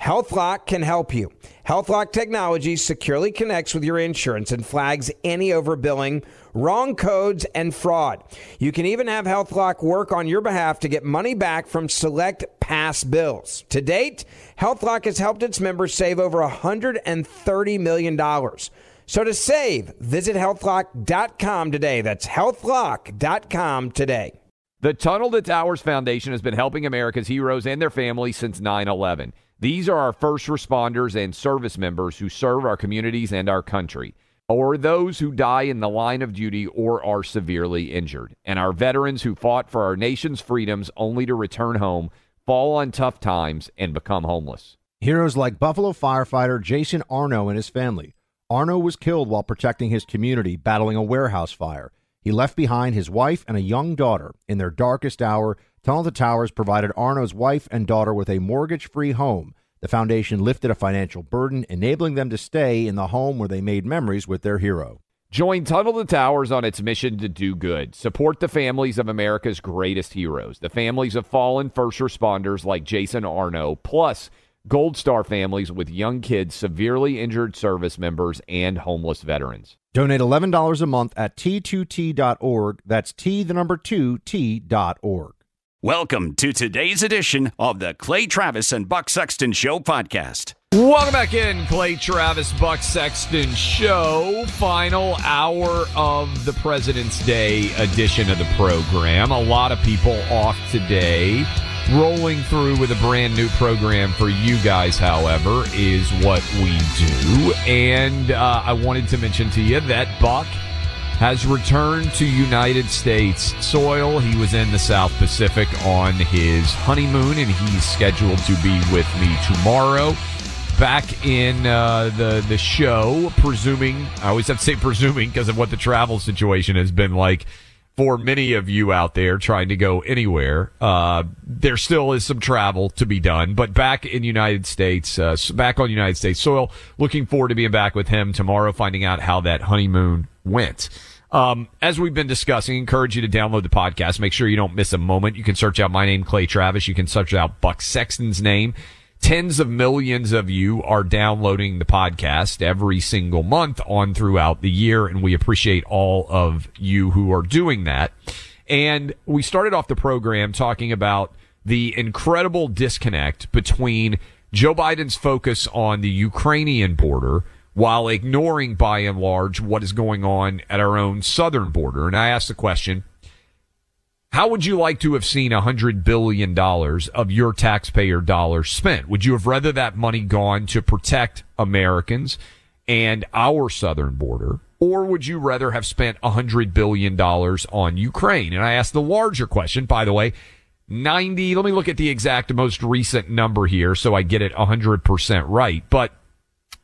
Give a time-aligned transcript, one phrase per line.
[0.00, 1.30] HealthLock can help you.
[1.66, 6.24] HealthLock technology securely connects with your insurance and flags any overbilling,
[6.54, 8.22] wrong codes, and fraud.
[8.58, 12.44] You can even have HealthLock work on your behalf to get money back from select
[12.60, 13.64] past bills.
[13.70, 14.24] To date,
[14.58, 18.16] HealthLock has helped its members save over $130 million.
[19.06, 22.02] So to save, visit healthlock.com today.
[22.02, 24.38] That's healthlock.com today.
[24.80, 28.86] The Tunnel to Towers Foundation has been helping America's heroes and their families since 9
[28.86, 29.32] 11.
[29.60, 34.14] These are our first responders and service members who serve our communities and our country,
[34.48, 38.72] or those who die in the line of duty or are severely injured, and our
[38.72, 42.08] veterans who fought for our nation's freedoms only to return home,
[42.46, 44.76] fall on tough times, and become homeless.
[45.00, 48.14] Heroes like Buffalo firefighter Jason Arno and his family.
[48.48, 51.90] Arno was killed while protecting his community battling a warehouse fire.
[52.22, 54.34] He left behind his wife and a young daughter.
[54.48, 58.90] In their darkest hour, Tunnel to Towers provided Arno's wife and daughter with a mortgage
[58.90, 59.54] free home.
[59.80, 63.60] The foundation lifted a financial burden, enabling them to stay in the home where they
[63.60, 65.00] made memories with their hero.
[65.30, 67.94] Join Tunnel to Towers on its mission to do good.
[67.94, 73.24] Support the families of America's greatest heroes, the families of fallen first responders like Jason
[73.24, 74.30] Arno, plus
[74.66, 79.76] Gold Star families with young kids, severely injured service members, and homeless veterans.
[79.94, 82.80] Donate $11 a month at t2t.org.
[82.84, 85.32] That's T, the number 2, T.org.
[85.82, 90.54] Welcome to today's edition of the Clay Travis and Buck Sexton Show podcast.
[90.74, 94.44] Welcome back in, Clay Travis Buck Sexton Show.
[94.48, 99.30] Final hour of the President's Day edition of the program.
[99.30, 101.44] A lot of people off today.
[101.92, 107.54] Rolling through with a brand new program for you guys, however, is what we do.
[107.68, 110.48] And uh, I wanted to mention to you that Buck
[111.18, 114.20] has returned to United States soil.
[114.20, 119.06] He was in the South Pacific on his honeymoon, and he's scheduled to be with
[119.20, 120.14] me tomorrow.
[120.78, 125.58] Back in uh, the the show, presuming I always have to say presuming because of
[125.58, 127.46] what the travel situation has been like
[127.98, 130.70] for many of you out there trying to go anywhere.
[130.80, 135.34] Uh, there still is some travel to be done, but back in United States, uh,
[135.52, 136.70] back on United States soil.
[136.96, 140.90] Looking forward to being back with him tomorrow, finding out how that honeymoon went.
[141.32, 144.20] Um, as we've been discussing, encourage you to download the podcast.
[144.20, 145.34] Make sure you don't miss a moment.
[145.34, 146.86] You can search out my name, Clay Travis.
[146.86, 148.74] You can search out Buck Sexton's name.
[149.28, 154.70] Tens of millions of you are downloading the podcast every single month on throughout the
[154.70, 158.10] year, and we appreciate all of you who are doing that.
[158.70, 164.18] And we started off the program talking about the incredible disconnect between
[164.54, 167.44] Joe Biden's focus on the Ukrainian border
[167.74, 172.06] while ignoring by and large what is going on at our own southern border.
[172.06, 173.04] And I asked the question,
[174.32, 178.70] how would you like to have seen a hundred billion dollars of your taxpayer dollars
[178.70, 179.08] spent?
[179.08, 182.38] Would you have rather that money gone to protect Americans
[182.86, 184.60] and our southern border?
[184.80, 188.52] Or would you rather have spent a hundred billion dollars on Ukraine?
[188.52, 190.34] And I asked the larger question, by the way,
[190.88, 194.52] 90, let me look at the exact most recent number here so I get it
[194.52, 195.84] 100% right.
[195.90, 196.12] But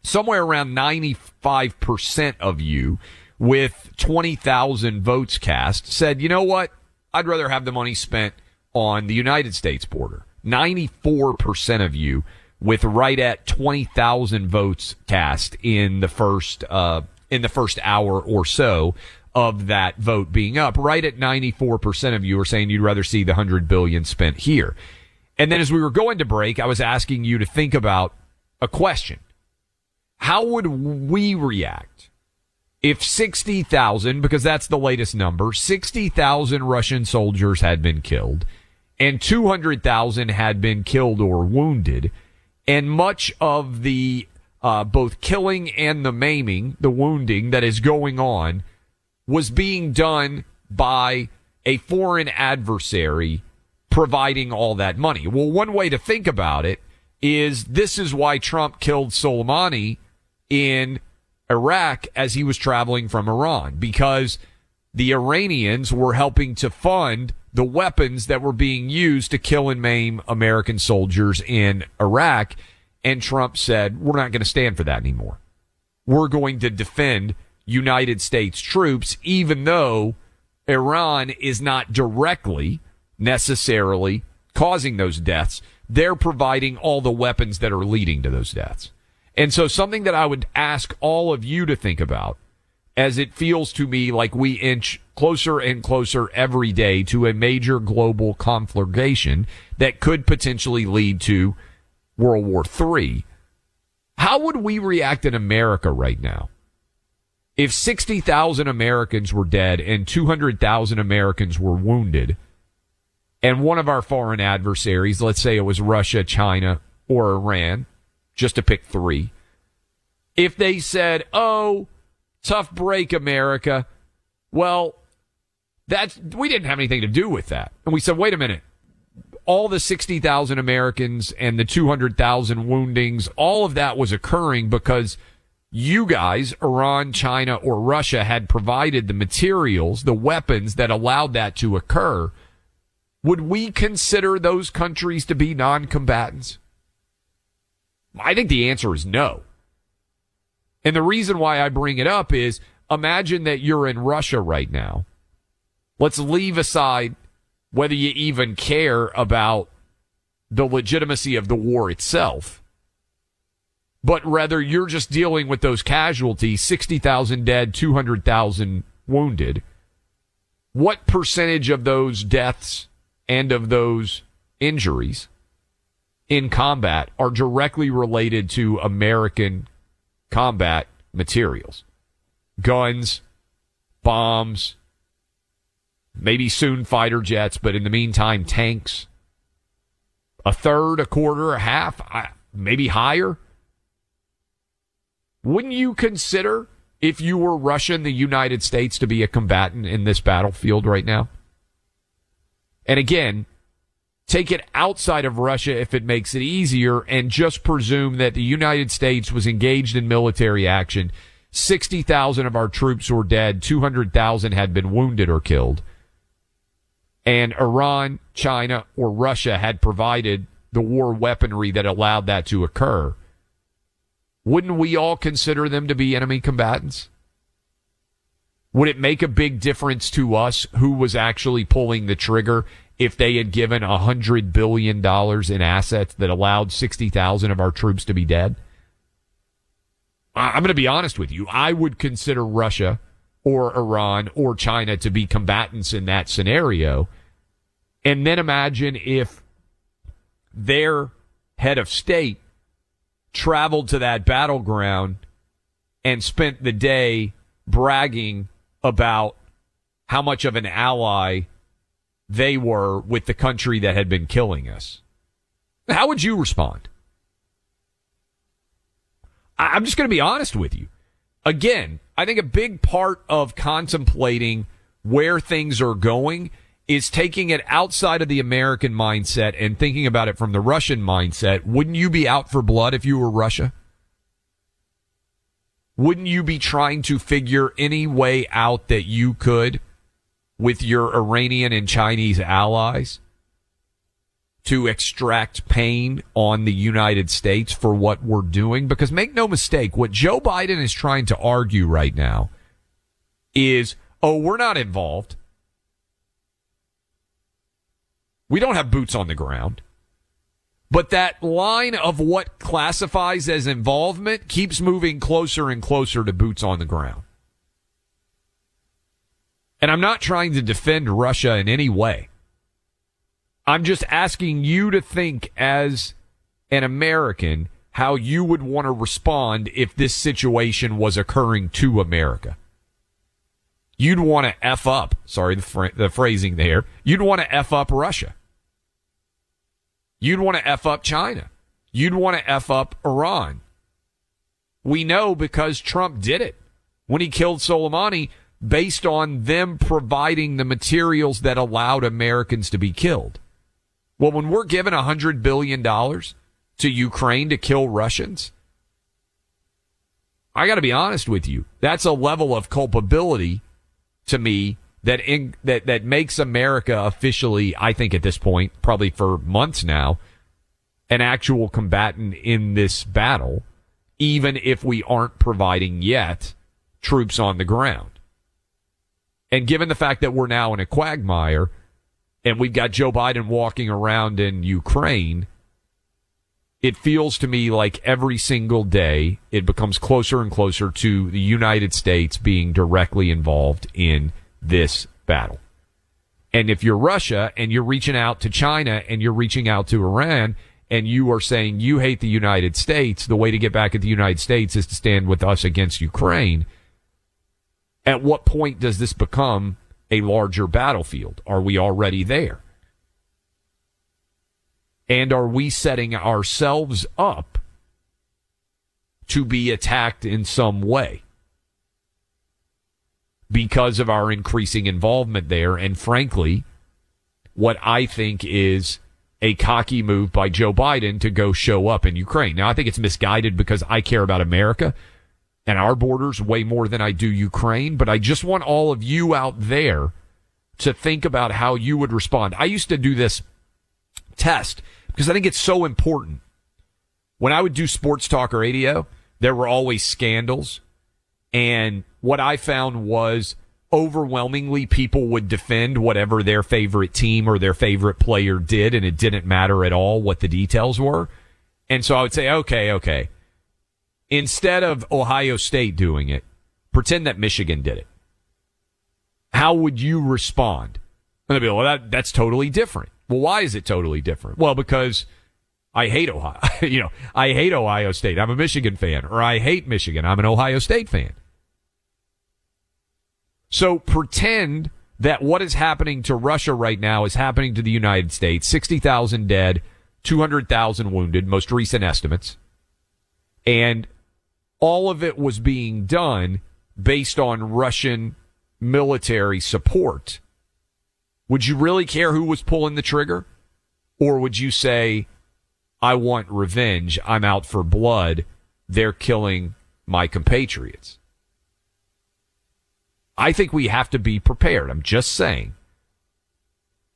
[0.03, 2.99] somewhere around 95% of you
[3.39, 6.71] with 20,000 votes cast said, you know what?
[7.15, 8.35] I'd rather have the money spent
[8.75, 10.27] on the United States border.
[10.45, 12.25] 94% of you
[12.61, 18.45] with right at 20,000 votes cast in the first, uh, in the first hour or
[18.45, 18.95] so
[19.35, 20.77] of that vote being up.
[20.77, 24.77] Right at 94% of you are saying you'd rather see the 100 billion spent here.
[25.39, 28.15] And then as we were going to break, I was asking you to think about
[28.61, 29.21] a question.
[30.19, 32.11] How would we react
[32.85, 38.45] if 60,000, because that's the latest number, 60,000 Russian soldiers had been killed
[39.01, 42.13] and 200,000 had been killed or wounded
[42.69, 44.29] and much of the
[44.63, 48.63] uh, both killing and the maiming, the wounding that is going on
[49.27, 51.31] was being done by
[51.65, 53.43] a foreign adversary
[53.89, 55.27] providing all that money.
[55.27, 56.83] Well, one way to think about it
[57.23, 59.97] is this is why Trump killed Soleimani
[60.51, 61.01] in
[61.51, 64.39] Iraq as he was traveling from Iran because
[64.93, 69.81] the Iranians were helping to fund the weapons that were being used to kill and
[69.81, 72.55] maim American soldiers in Iraq.
[73.03, 75.39] And Trump said, we're not going to stand for that anymore.
[76.07, 77.35] We're going to defend
[77.67, 80.15] United States troops, even though
[80.67, 82.81] Iran is not directly
[83.19, 84.23] necessarily
[84.55, 85.61] causing those deaths.
[85.89, 88.91] They're providing all the weapons that are leading to those deaths.
[89.37, 92.39] And so something that I would ask all of you to think about
[92.97, 97.35] as it feels to me like we inch closer and closer every day to a
[97.35, 99.47] major global conflagration
[99.79, 101.57] that could potentially lead to
[102.17, 103.25] World War III.
[104.19, 106.51] How would we react in America right now?
[107.57, 112.37] If 60,000 Americans were dead and 200,000 Americans were wounded,
[113.43, 117.87] and one of our foreign adversaries, let's say it was Russia, China, or Iran,
[118.35, 119.31] just to pick three,
[120.37, 121.87] if they said, oh,
[122.43, 123.87] tough break, America,
[124.51, 124.97] well,
[125.87, 127.73] that's, we didn't have anything to do with that.
[127.85, 128.63] And we said, wait a minute.
[129.47, 135.19] All the 60,000 Americans and the 200,000 woundings, all of that was occurring because
[135.71, 141.57] you guys, Iran, China, or Russia had provided the materials, the weapons that allowed that
[141.57, 142.33] to occur.
[143.23, 146.59] Would we consider those countries to be non-combatants?
[148.19, 149.43] I think the answer is no.
[150.85, 154.71] And the reason why I bring it up is imagine that you're in Russia right
[154.71, 155.07] now.
[155.99, 157.17] Let's leave aside
[157.71, 159.69] whether you even care about
[160.51, 162.63] the legitimacy of the war itself,
[164.05, 169.63] but rather you're just dealing with those casualties 60,000 dead, 200,000 wounded.
[170.73, 172.89] What percentage of those deaths
[173.29, 174.23] and of those
[174.61, 175.29] injuries
[176.29, 179.69] in combat are directly related to American
[180.31, 181.85] combat materials?
[182.61, 183.21] Guns,
[184.03, 184.77] bombs,
[186.15, 189.07] maybe soon fighter jets, but in the meantime, tanks.
[190.47, 192.01] A third, a quarter, a half,
[192.53, 193.39] maybe higher.
[195.43, 196.69] Wouldn't you consider,
[197.01, 200.87] if you were Russia and the United States, to be a combatant in this battlefield
[200.87, 201.29] right now?
[202.87, 203.47] And again,
[204.27, 208.43] take it outside of Russia if it makes it easier and just presume that the
[208.43, 211.13] United States was engaged in military action.
[211.51, 213.63] 60,000 of our troops were dead.
[213.63, 215.83] 200,000 had been wounded or killed.
[217.25, 223.15] And Iran, China, or Russia had provided the war weaponry that allowed that to occur.
[224.45, 227.09] Wouldn't we all consider them to be enemy combatants?
[228.75, 232.67] Would it make a big difference to us who was actually pulling the trigger
[232.99, 237.71] if they had given a hundred billion dollars in assets that allowed 60,000 of our
[237.71, 238.57] troops to be dead?
[240.37, 241.47] I'm going to be honest with you.
[241.49, 243.01] I would consider Russia
[243.45, 247.09] or Iran or China to be combatants in that scenario.
[248.05, 249.43] And then imagine if
[250.53, 251.11] their
[251.59, 252.41] head of state
[253.33, 255.17] traveled to that battleground
[256.05, 257.33] and spent the day
[257.67, 258.49] bragging
[258.83, 259.37] about
[260.07, 261.41] how much of an ally
[262.29, 265.01] they were with the country that had been killing us.
[265.89, 266.89] How would you respond?
[269.59, 270.89] I'm just going to be honest with you.
[271.45, 274.67] Again, I think a big part of contemplating
[275.03, 276.51] where things are going
[276.89, 281.01] is taking it outside of the American mindset and thinking about it from the Russian
[281.01, 281.65] mindset.
[281.65, 283.73] Wouldn't you be out for blood if you were Russia?
[285.97, 289.81] Wouldn't you be trying to figure any way out that you could
[290.59, 293.21] with your Iranian and Chinese allies
[294.65, 298.89] to extract pain on the United States for what we're doing.
[298.89, 302.51] Because make no mistake, what Joe Biden is trying to argue right now
[303.55, 305.37] is, oh, we're not involved.
[308.49, 309.83] We don't have boots on the ground.
[310.91, 316.63] But that line of what classifies as involvement keeps moving closer and closer to boots
[316.63, 317.24] on the ground.
[319.85, 322.31] And I'm not trying to defend Russia in any way.
[323.67, 326.15] I'm just asking you to think as
[326.71, 332.57] an American how you would want to respond if this situation was occurring to America.
[333.99, 335.17] You'd want to F up.
[335.27, 336.87] Sorry, the, the phrasing there.
[337.03, 338.35] You'd want to F up Russia.
[340.19, 341.51] You'd want to F up China.
[341.93, 343.61] You'd want to F up Iran.
[344.83, 346.59] We know because Trump did it.
[347.07, 348.31] When he killed Soleimani,
[348.67, 353.39] based on them providing the materials that allowed Americans to be killed.
[354.19, 358.53] Well, when we're given $100 billion to Ukraine to kill Russians,
[360.55, 361.65] I got to be honest with you.
[361.81, 363.61] That's a level of culpability
[364.27, 369.11] to me that in, that that makes America officially, I think at this point, probably
[369.11, 370.19] for months now,
[371.11, 373.63] an actual combatant in this battle,
[374.19, 376.55] even if we aren't providing yet
[377.03, 378.14] troops on the ground.
[379.55, 381.71] And given the fact that we're now in a quagmire
[382.45, 385.47] and we've got Joe Biden walking around in Ukraine,
[386.83, 391.39] it feels to me like every single day it becomes closer and closer to the
[391.39, 395.61] United States being directly involved in this battle.
[396.53, 400.05] And if you're Russia and you're reaching out to China and you're reaching out to
[400.05, 400.57] Iran
[400.91, 404.01] and you are saying you hate the United States, the way to get back at
[404.01, 406.67] the United States is to stand with us against Ukraine.
[408.07, 409.77] At what point does this become
[410.11, 411.41] a larger battlefield?
[411.47, 412.61] Are we already there?
[415.09, 417.59] And are we setting ourselves up
[419.29, 421.25] to be attacked in some way?
[423.55, 425.77] because of our increasing involvement there.
[425.77, 426.65] And frankly,
[427.55, 428.99] what I think is
[429.41, 432.57] a cocky move by Joe Biden to go show up in Ukraine.
[432.57, 434.95] Now, I think it's misguided because I care about America
[435.67, 439.03] and our borders way more than I do Ukraine, but I just want all of
[439.03, 440.13] you out there
[440.79, 442.55] to think about how you would respond.
[442.59, 443.43] I used to do this
[444.37, 446.41] test because I think it's so important.
[447.39, 449.07] When I would do sports talk radio,
[449.41, 450.81] there were always scandals
[451.55, 453.55] and what I found was
[453.93, 459.17] overwhelmingly people would defend whatever their favorite team or their favorite player did, and it
[459.17, 461.29] didn't matter at all what the details were.
[461.89, 463.29] And so I would say, okay, okay.
[464.39, 466.45] Instead of Ohio State doing it,
[466.93, 468.07] pretend that Michigan did it.
[469.53, 470.99] How would you respond?
[471.49, 473.11] And they'd be, like, well, that, that's totally different.
[473.29, 474.59] Well, why is it totally different?
[474.59, 475.27] Well, because
[475.95, 476.59] I hate Ohio.
[476.83, 478.39] you know, I hate Ohio State.
[478.39, 480.25] I'm a Michigan fan, or I hate Michigan.
[480.25, 481.35] I'm an Ohio State fan.
[483.69, 488.33] So pretend that what is happening to Russia right now is happening to the United
[488.33, 489.83] States 60,000 dead,
[490.25, 492.57] 200,000 wounded, most recent estimates.
[493.65, 494.07] And
[494.85, 496.61] all of it was being done
[497.03, 498.37] based on Russian
[498.79, 500.41] military support.
[501.49, 503.47] Would you really care who was pulling the trigger?
[504.21, 505.27] Or would you say,
[506.03, 507.19] I want revenge.
[507.25, 508.45] I'm out for blood.
[508.87, 509.75] They're killing
[510.05, 511.19] my compatriots.
[513.39, 514.91] I think we have to be prepared.
[514.91, 515.77] I'm just saying.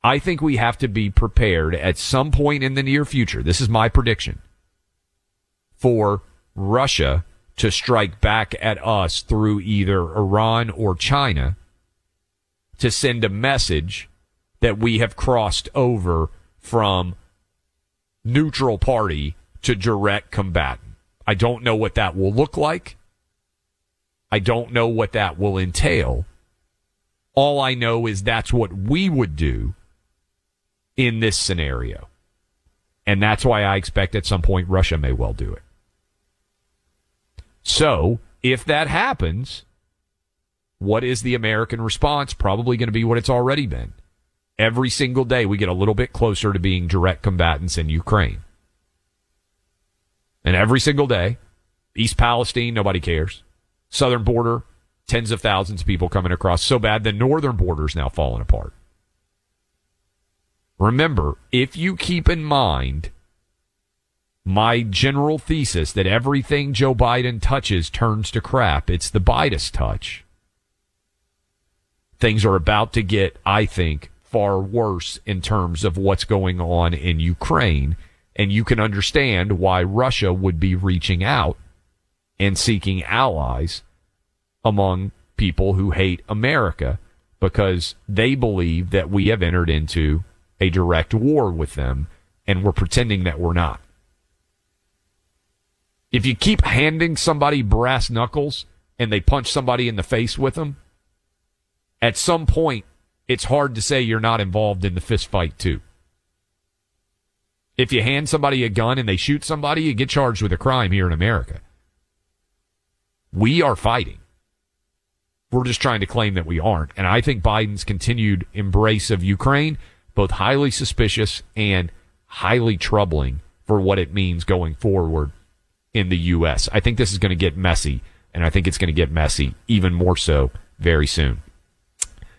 [0.03, 3.43] I think we have to be prepared at some point in the near future.
[3.43, 4.41] This is my prediction
[5.75, 6.23] for
[6.55, 7.25] Russia
[7.59, 11.57] to strike back at us through either Iran or China
[12.77, 14.09] to send a message
[14.61, 17.15] that we have crossed over from
[18.23, 20.95] neutral party to direct combatant.
[21.27, 22.95] I don't know what that will look like.
[24.31, 26.25] I don't know what that will entail.
[27.35, 29.73] All I know is that's what we would do
[30.95, 32.07] in this scenario.
[33.05, 35.63] And that's why I expect at some point Russia may well do it.
[37.69, 39.63] So, if that happens,
[40.79, 42.33] what is the American response?
[42.33, 43.93] Probably going to be what it's already been.
[44.57, 48.39] Every single day, we get a little bit closer to being direct combatants in Ukraine.
[50.43, 51.37] And every single day,
[51.95, 53.43] East Palestine, nobody cares
[53.87, 54.63] southern border,
[55.05, 56.63] tens of thousands of people coming across.
[56.63, 58.73] So bad the northern border is now falling apart.
[60.79, 63.11] Remember, if you keep in mind
[64.45, 70.25] my general thesis that everything Joe Biden touches turns to crap, it's the Biden touch.
[72.19, 76.93] Things are about to get, I think, far worse in terms of what's going on
[76.93, 77.95] in Ukraine.
[78.35, 81.57] And you can understand why Russia would be reaching out
[82.39, 83.83] and seeking allies
[84.63, 86.99] among people who hate America
[87.39, 90.23] because they believe that we have entered into
[90.59, 92.07] a direct war with them
[92.45, 93.79] and we're pretending that we're not.
[96.11, 98.65] If you keep handing somebody brass knuckles
[98.97, 100.77] and they punch somebody in the face with them,
[102.01, 102.85] at some point
[103.27, 105.81] it's hard to say you're not involved in the fist fight too.
[107.77, 110.57] If you hand somebody a gun and they shoot somebody, you get charged with a
[110.57, 111.61] crime here in America.
[113.31, 114.17] We are fighting.
[115.51, 116.91] We're just trying to claim that we aren't.
[116.97, 119.77] And I think Biden's continued embrace of Ukraine,
[120.13, 121.91] both highly suspicious and
[122.25, 125.31] highly troubling for what it means going forward
[125.93, 126.69] in the U.S.
[126.71, 128.01] I think this is going to get messy,
[128.33, 131.41] and I think it's going to get messy even more so very soon.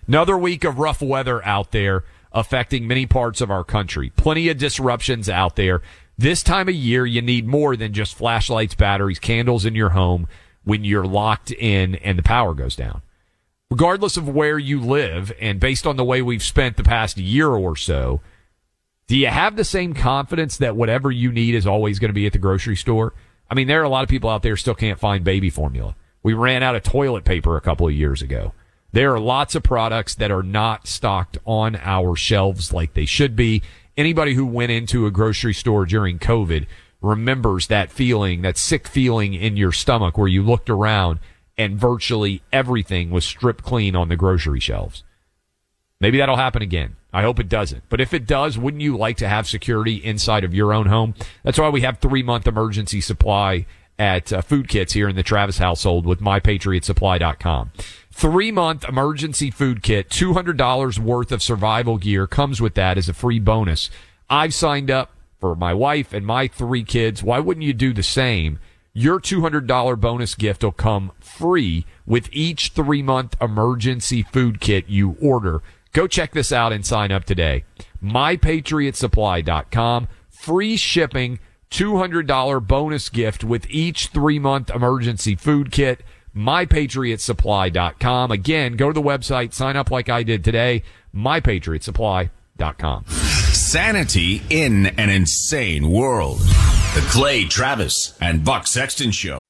[0.07, 4.11] Another week of rough weather out there affecting many parts of our country.
[4.17, 5.83] Plenty of disruptions out there.
[6.17, 10.29] This time of year, you need more than just flashlights, batteries, candles in your home
[10.65, 13.03] when you're locked in and the power goes down.
[13.71, 17.49] Regardless of where you live, and based on the way we've spent the past year
[17.49, 18.21] or so,
[19.07, 22.27] do you have the same confidence that whatever you need is always going to be
[22.27, 23.13] at the grocery store?
[23.51, 25.97] I mean, there are a lot of people out there still can't find baby formula.
[26.23, 28.53] We ran out of toilet paper a couple of years ago.
[28.93, 33.35] There are lots of products that are not stocked on our shelves like they should
[33.37, 33.63] be.
[33.97, 36.67] Anybody who went into a grocery store during COVID
[37.01, 41.19] remembers that feeling, that sick feeling in your stomach where you looked around
[41.57, 45.03] and virtually everything was stripped clean on the grocery shelves.
[46.01, 46.97] Maybe that'll happen again.
[47.13, 47.83] I hope it doesn't.
[47.89, 51.15] But if it does, wouldn't you like to have security inside of your own home?
[51.43, 53.67] That's why we have three month emergency supply
[53.99, 57.73] at uh, food kits here in the Travis household with mypatriotsupply.com.
[58.13, 63.15] Three month emergency food kit, $200 worth of survival gear comes with that as a
[63.15, 63.91] free bonus.
[64.29, 67.23] I've signed up for my wife and my three kids.
[67.23, 68.59] Why wouldn't you do the same?
[68.93, 75.17] Your $200 bonus gift will come free with each three month emergency food kit you
[75.21, 75.63] order.
[75.93, 77.65] Go check this out and sign up today.
[78.03, 80.09] MyPatriotSupply.com.
[80.29, 81.39] Free shipping,
[81.71, 86.03] $200 bonus gift with each three month emergency food kit.
[86.35, 88.31] MyPatriotSupply.com.
[88.31, 90.85] Again, go to the website, sign up like I did today.
[91.15, 93.05] MyPatriotSupply.com.
[93.07, 96.39] Sanity in an insane world.
[96.39, 99.40] The Clay Travis and Buck Sexton Show.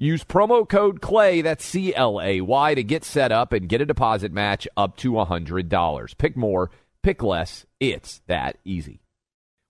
[0.00, 3.80] Use promo code CLAY, that's C L A Y, to get set up and get
[3.80, 6.18] a deposit match up to $100.
[6.18, 6.70] Pick more,
[7.02, 7.66] pick less.
[7.80, 9.00] It's that easy.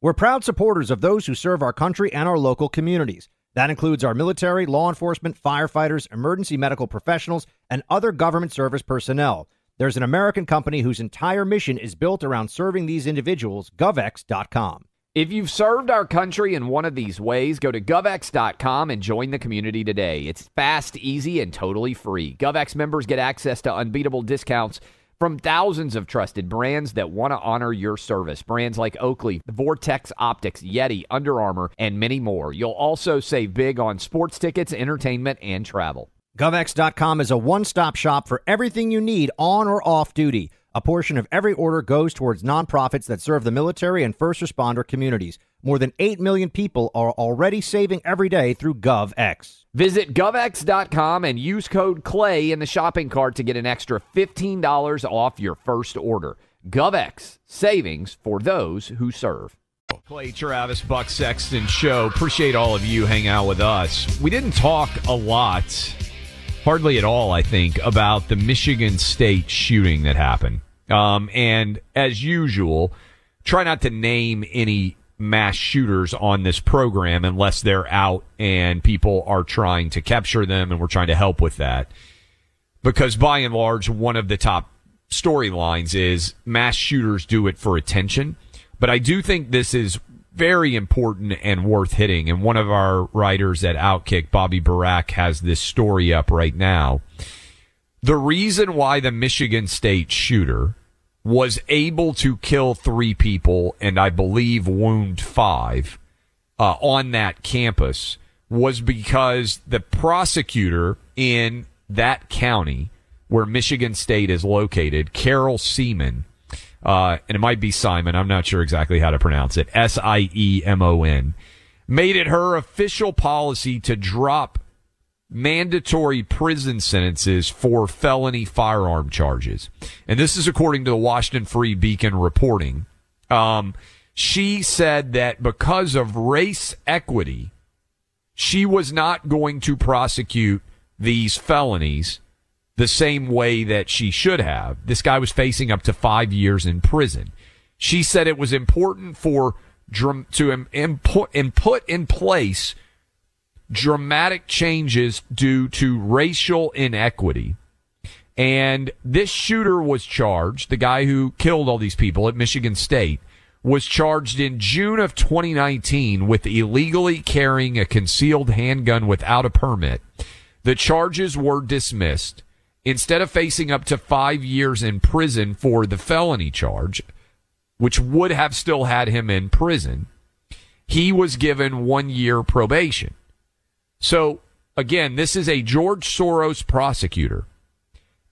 [0.02, 3.30] We're proud supporters of those who serve our country and our local communities.
[3.54, 9.48] That includes our military, law enforcement, firefighters, emergency medical professionals, and other government service personnel.
[9.78, 14.87] There's an American company whose entire mission is built around serving these individuals, GovX.com.
[15.18, 19.32] If you've served our country in one of these ways, go to govx.com and join
[19.32, 20.28] the community today.
[20.28, 22.36] It's fast, easy, and totally free.
[22.36, 24.78] GovX members get access to unbeatable discounts
[25.18, 28.42] from thousands of trusted brands that want to honor your service.
[28.42, 32.52] Brands like Oakley, Vortex Optics, Yeti, Under Armour, and many more.
[32.52, 36.12] You'll also save big on sports tickets, entertainment, and travel.
[36.38, 40.52] GovX.com is a one stop shop for everything you need on or off duty.
[40.78, 44.86] A portion of every order goes towards nonprofits that serve the military and first responder
[44.86, 45.36] communities.
[45.60, 49.64] More than 8 million people are already saving every day through GovX.
[49.74, 55.04] Visit govx.com and use code CLAY in the shopping cart to get an extra $15
[55.04, 56.36] off your first order.
[56.68, 59.56] GovX savings for those who serve.
[60.06, 62.06] Clay Travis Buck Sexton show.
[62.06, 64.20] Appreciate all of you hanging out with us.
[64.20, 65.64] We didn't talk a lot,
[66.62, 70.60] hardly at all, I think, about the Michigan State shooting that happened.
[70.90, 72.92] Um, and as usual,
[73.44, 79.24] try not to name any mass shooters on this program unless they're out and people
[79.26, 81.90] are trying to capture them and we're trying to help with that.
[82.82, 84.70] Because by and large, one of the top
[85.10, 88.36] storylines is mass shooters do it for attention.
[88.78, 89.98] But I do think this is
[90.32, 92.30] very important and worth hitting.
[92.30, 97.00] And one of our writers at Outkick, Bobby Burack, has this story up right now.
[98.02, 100.76] The reason why the Michigan State shooter
[101.28, 105.98] was able to kill three people and I believe wound five
[106.58, 108.16] uh, on that campus
[108.48, 112.88] was because the prosecutor in that county
[113.28, 116.24] where Michigan State is located, Carol Siemon,
[116.82, 118.16] uh, and it might be Simon.
[118.16, 119.68] I'm not sure exactly how to pronounce it.
[119.74, 121.34] S I E M O N.
[121.86, 124.58] Made it her official policy to drop
[125.30, 129.68] mandatory prison sentences for felony firearm charges.
[130.06, 132.86] And this is according to the Washington Free Beacon reporting.
[133.30, 133.74] Um,
[134.14, 137.50] she said that because of race equity,
[138.34, 140.62] she was not going to prosecute
[140.98, 142.20] these felonies
[142.76, 144.78] the same way that she should have.
[144.86, 147.32] This guy was facing up to five years in prison.
[147.76, 149.56] She said it was important for
[149.92, 152.74] to input, input in place
[153.70, 157.56] dramatic changes due to racial inequity.
[158.36, 163.20] And this shooter was charged, the guy who killed all these people at Michigan State,
[163.62, 170.00] was charged in June of 2019 with illegally carrying a concealed handgun without a permit.
[170.62, 172.42] The charges were dismissed
[172.84, 177.02] instead of facing up to five years in prison for the felony charge,
[177.76, 180.06] which would have still had him in prison,
[180.86, 183.14] he was given one year probation.
[184.00, 184.40] So
[184.76, 187.44] again, this is a George Soros prosecutor.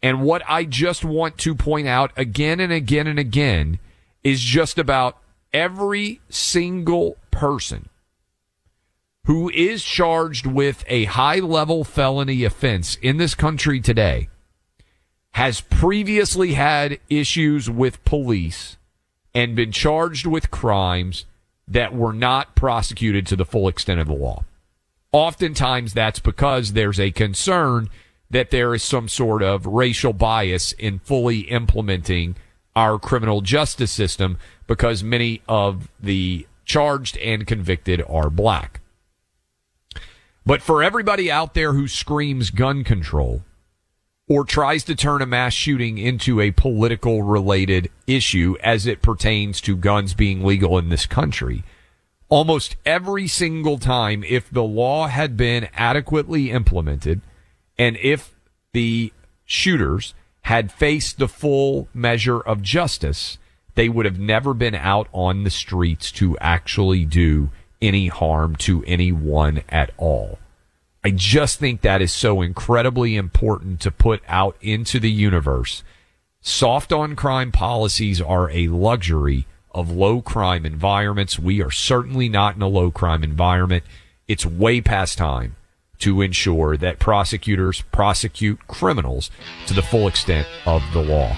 [0.02, 3.78] And what I just want to point out again and again and again
[4.22, 5.18] is just about
[5.52, 7.88] every single person
[9.24, 14.28] who is charged with a high level felony offense in this country today
[15.32, 18.76] has previously had issues with police
[19.34, 21.26] and been charged with crimes
[21.68, 24.44] that were not prosecuted to the full extent of the law.
[25.16, 27.88] Oftentimes that's because there's a concern
[28.28, 32.36] that there is some sort of racial bias in fully implementing
[32.74, 38.82] our criminal justice system because many of the charged and convicted are black.
[40.44, 43.42] But for everybody out there who screams gun control,
[44.28, 49.62] or tries to turn a mass shooting into a political related issue as it pertains
[49.62, 51.64] to guns being legal in this country.
[52.28, 57.20] Almost every single time, if the law had been adequately implemented
[57.78, 58.34] and if
[58.72, 59.12] the
[59.44, 63.38] shooters had faced the full measure of justice,
[63.76, 68.82] they would have never been out on the streets to actually do any harm to
[68.86, 70.38] anyone at all.
[71.04, 75.84] I just think that is so incredibly important to put out into the universe.
[76.40, 81.38] Soft on crime policies are a luxury of low crime environments.
[81.38, 83.84] We are certainly not in a low crime environment.
[84.26, 85.54] It's way past time
[85.98, 89.30] to ensure that prosecutors prosecute criminals
[89.66, 91.36] to the full extent of the law.